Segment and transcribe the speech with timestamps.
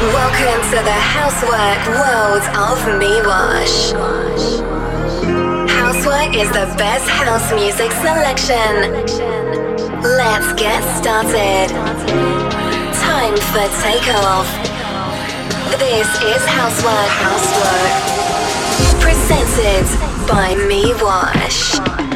[0.00, 3.92] Welcome to the Housework world of Me Wash.
[5.68, 8.96] Housework is the best house music selection.
[10.00, 11.68] Let's get started.
[12.96, 14.48] Time for takeoff.
[15.78, 17.92] This is Housework Housework.
[19.02, 19.84] Presented
[20.26, 22.09] by Me Wash.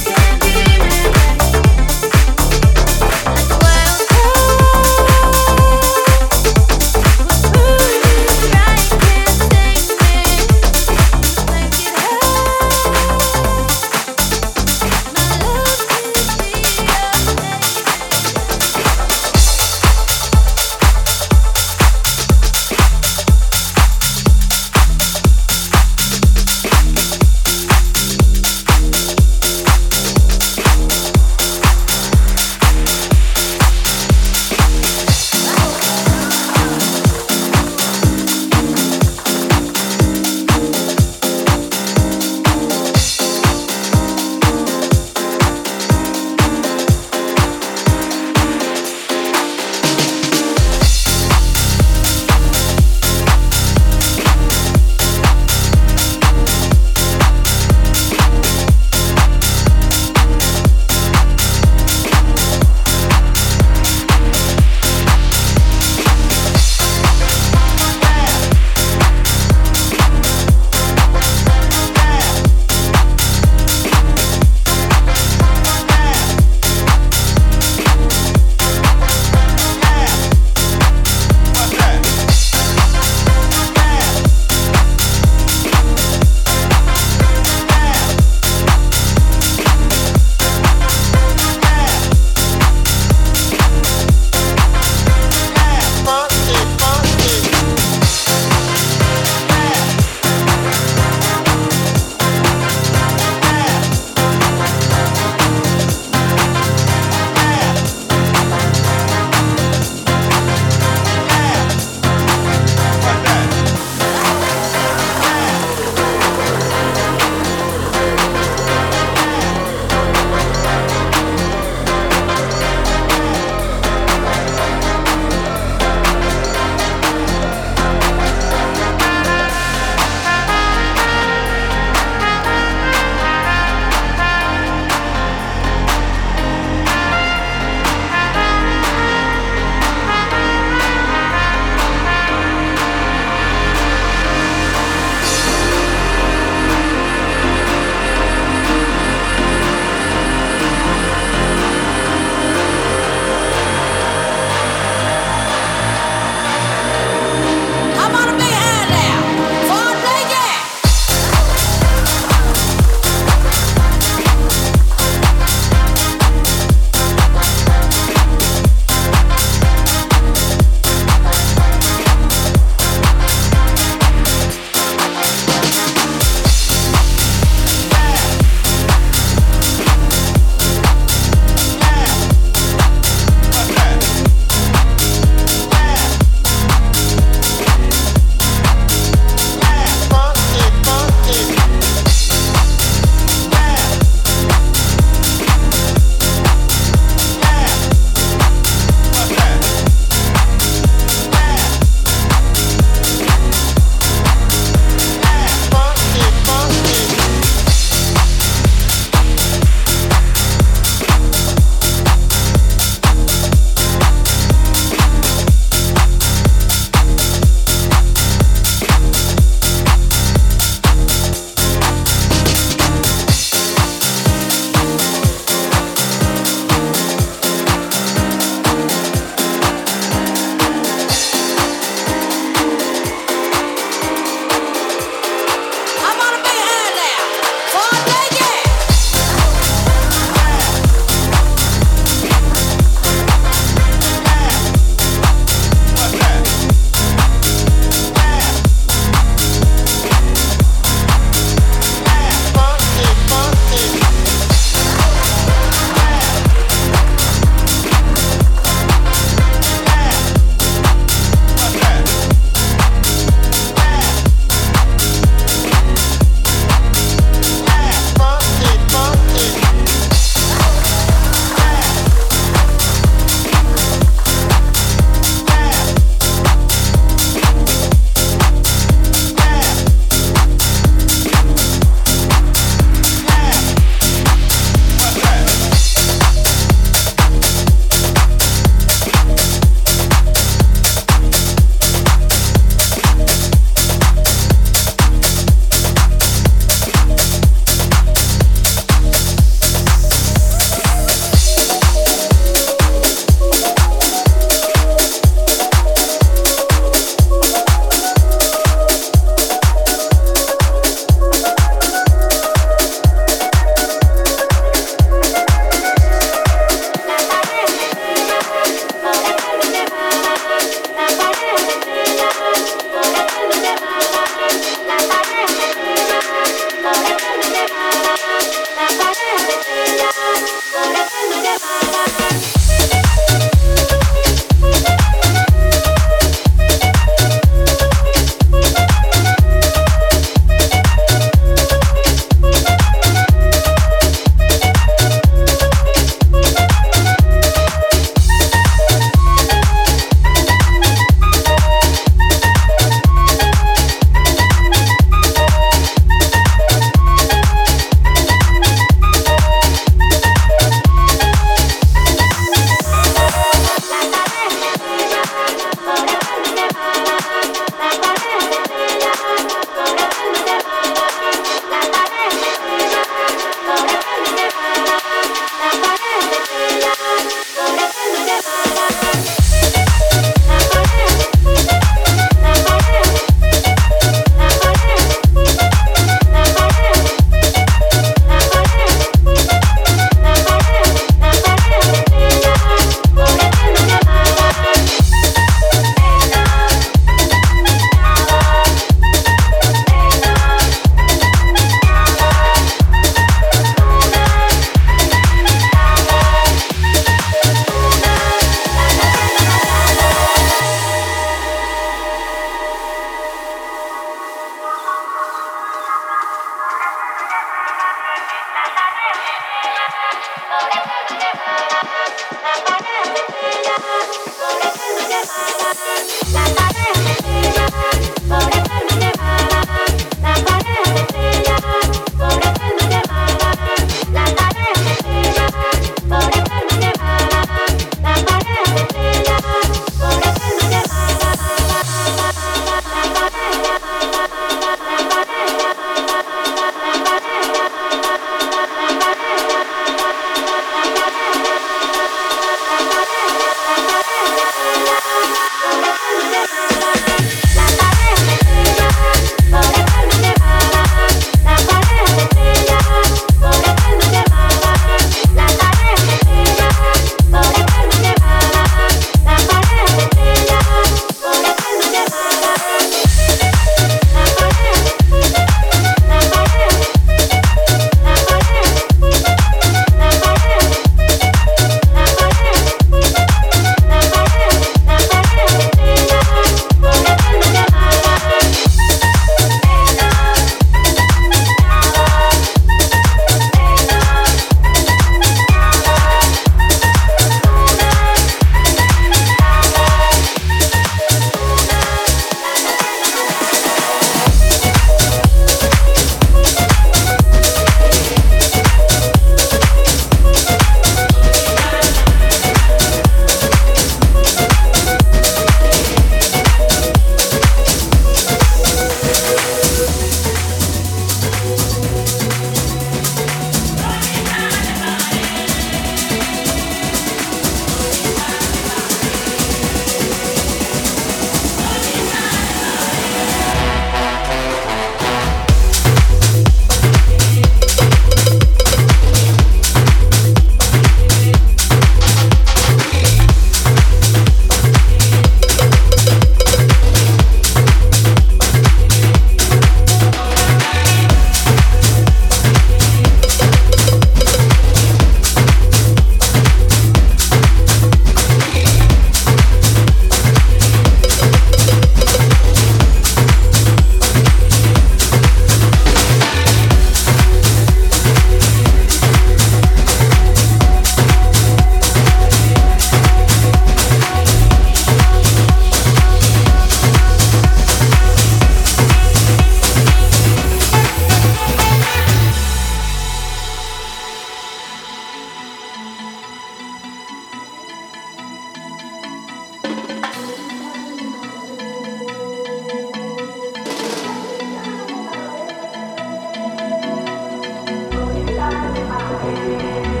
[598.51, 600.00] Música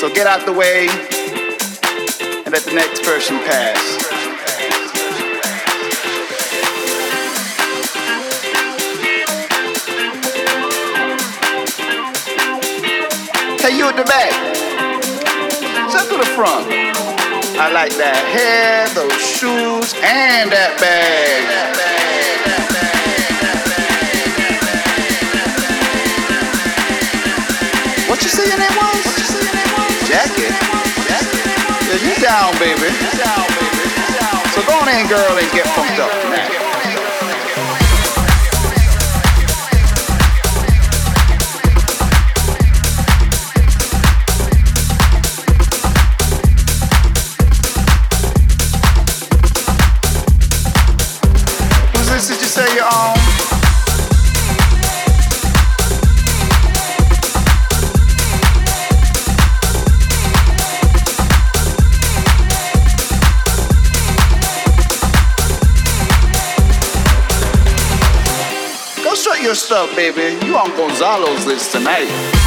[0.00, 4.00] So get out the way and let the next person pass.
[13.60, 14.32] Hey, you at the back.
[15.90, 16.66] Step to the front.
[17.60, 21.44] I like that hair, those shoes, and that bag.
[28.08, 29.09] What you say your name was?
[30.10, 30.50] Jackie.
[31.06, 32.90] Yeah, you down, baby.
[34.50, 36.79] So go on in, girl, and get pumped up
[69.70, 70.44] your baby.
[70.46, 72.39] You on Gonzalo's list tonight.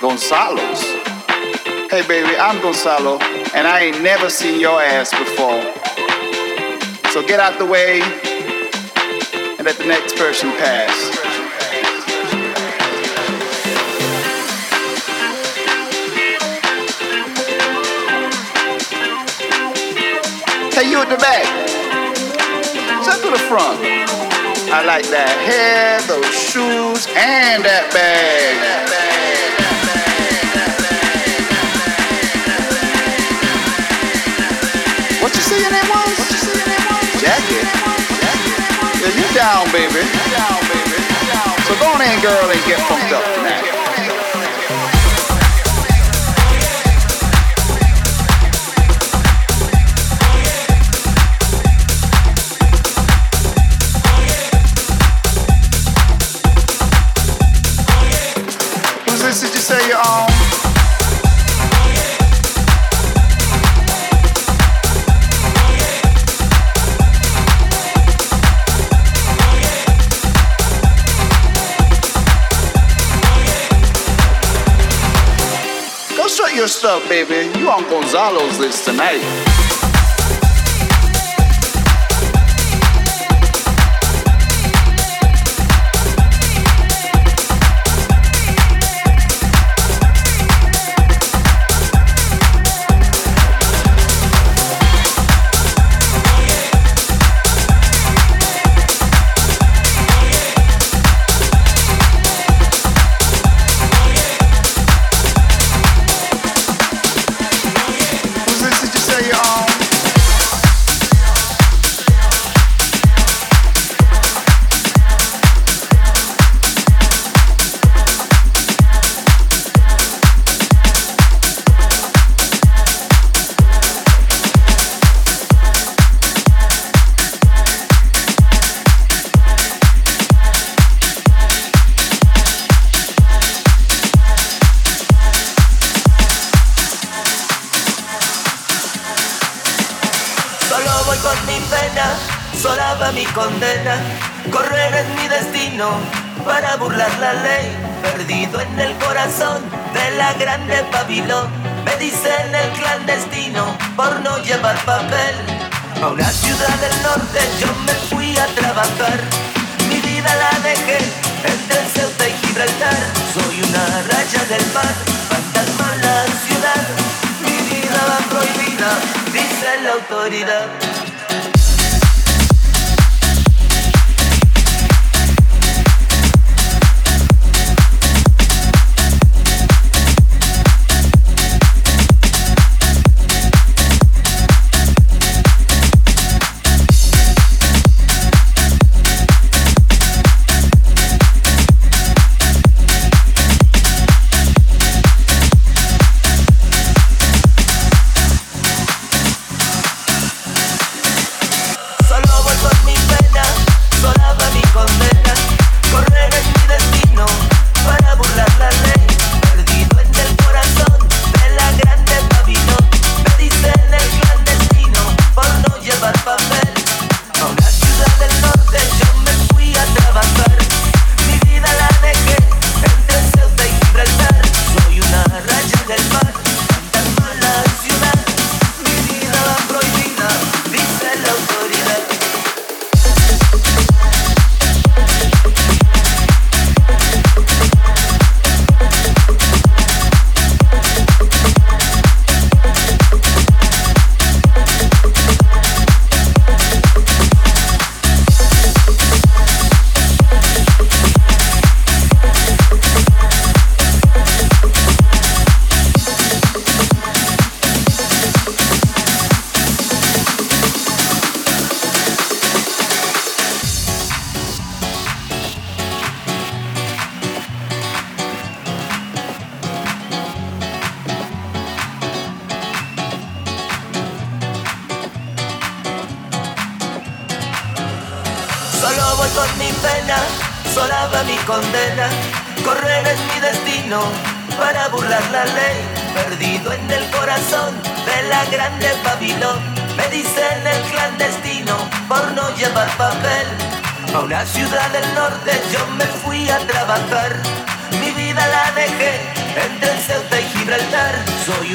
[0.00, 0.82] Gonzalo's.
[1.90, 3.18] Hey baby, I'm Gonzalo,
[3.52, 5.60] and I ain't never seen your ass before.
[7.10, 8.00] So get out the way
[9.58, 10.92] and let the next person pass.
[20.74, 21.44] Hey, you at the back.
[23.02, 24.21] Step to the front.
[24.72, 28.56] I like that hair, those shoes, and that bag.
[28.56, 29.12] That bag.
[35.52, 36.16] say your name was?
[36.16, 37.04] What you your name was?
[37.20, 37.60] Jackie.
[38.96, 40.08] Yeah, you down, baby.
[40.32, 40.96] Down, baby.
[41.68, 43.81] So go on in, girl, and get pumped up
[76.92, 77.58] stuff, baby.
[77.58, 79.51] You on Gonzalo's list tonight.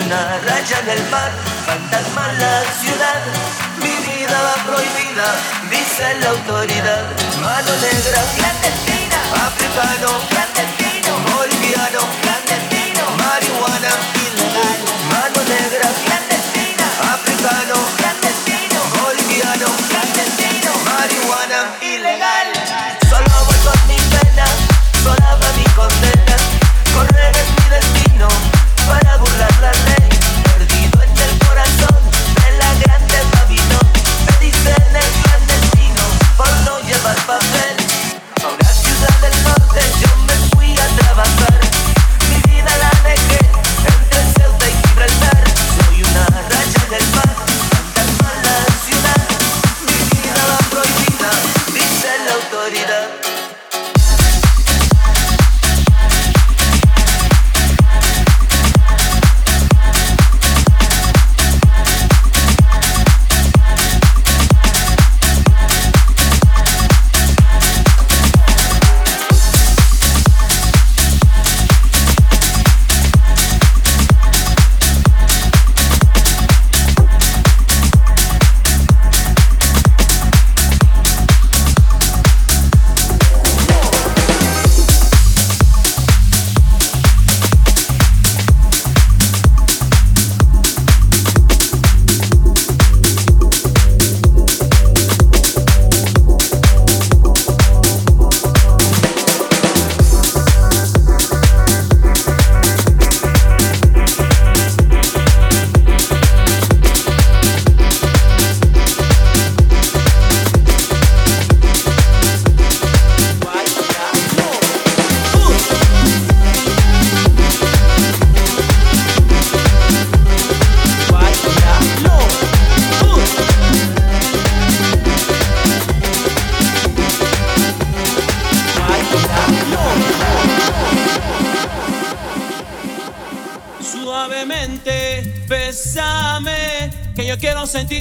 [0.08, 1.32] una raya en el mar,
[1.66, 3.22] fantasma la ciudad.
[3.84, 5.28] Mi vida va prohibida,
[5.70, 7.04] dice la autoridad.
[7.44, 13.92] Mano negra, clandestina, africano, clandestino, boliviano, clandestino, marihuana,
[14.24, 14.80] ilegal.
[15.12, 22.17] Mano negra, clandestina, africano, clandestino, boliviano, clandestino, marihuana, ilegal.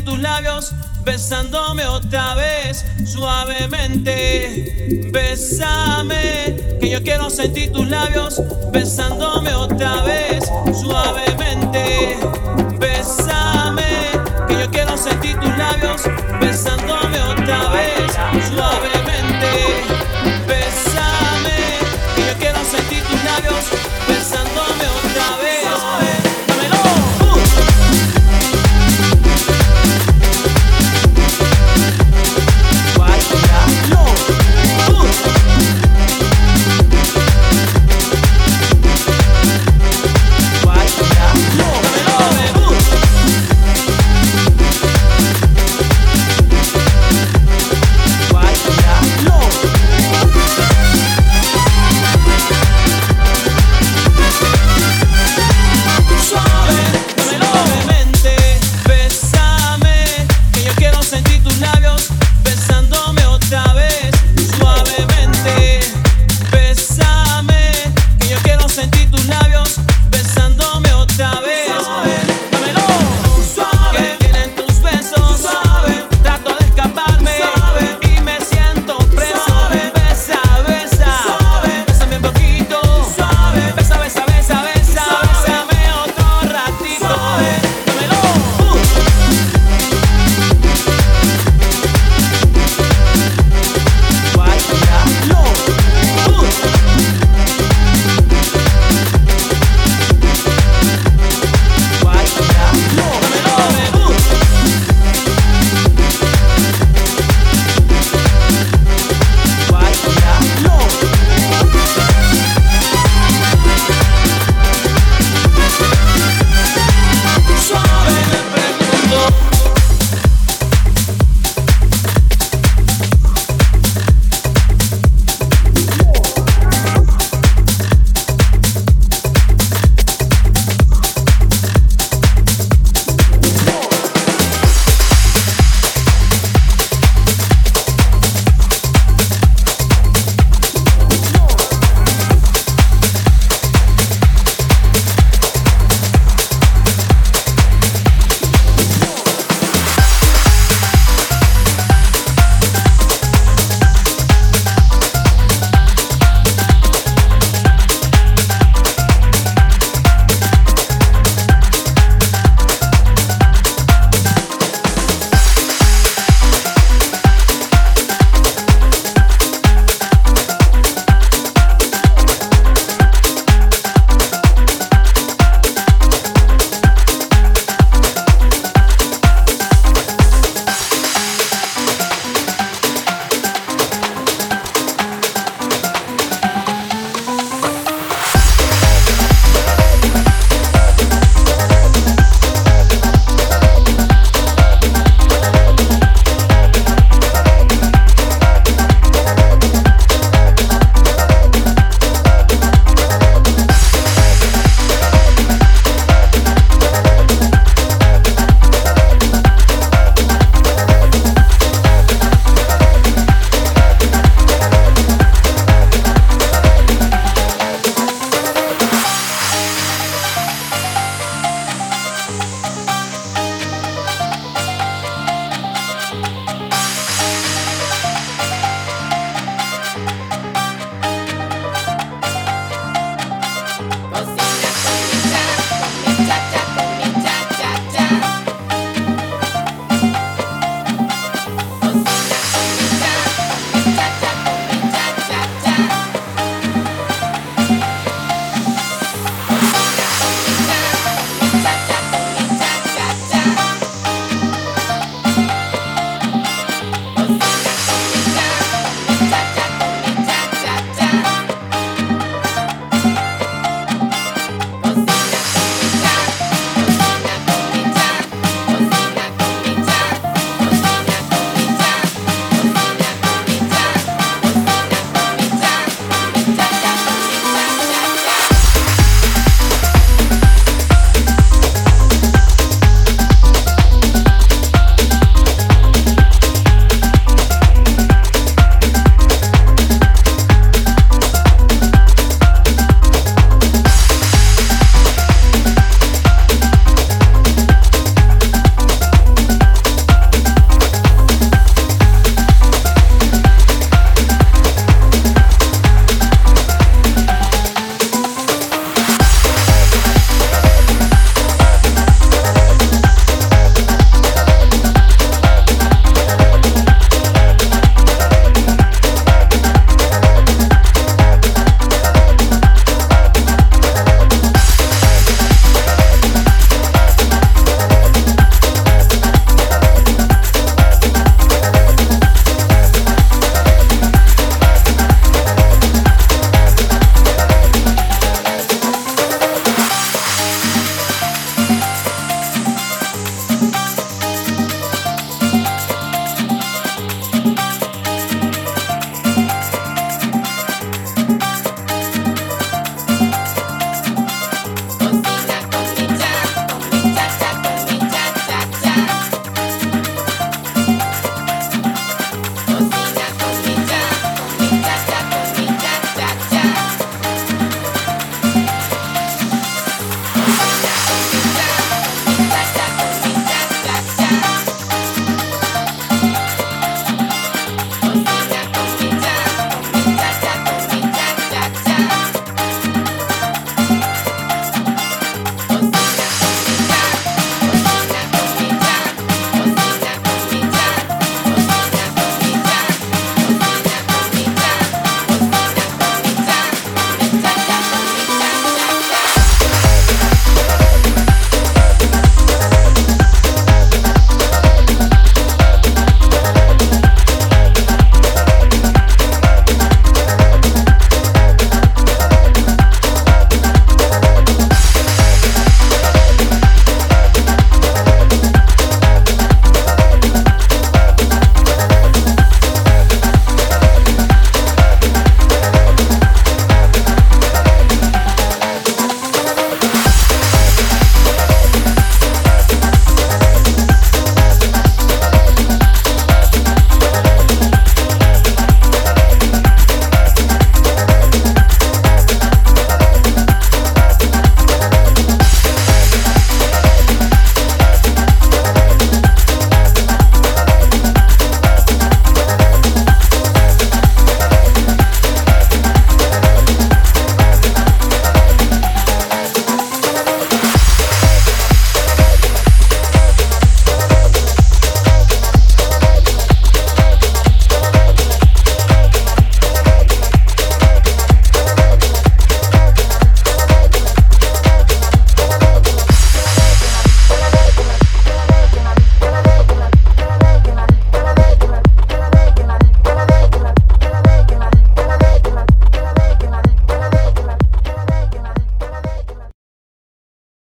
[0.07, 0.73] tus labios
[1.05, 4.73] besándome otra vez suavemente.
[5.13, 8.41] Bésame, que yo quiero sentir tus labios
[8.73, 10.16] besándome otra vez.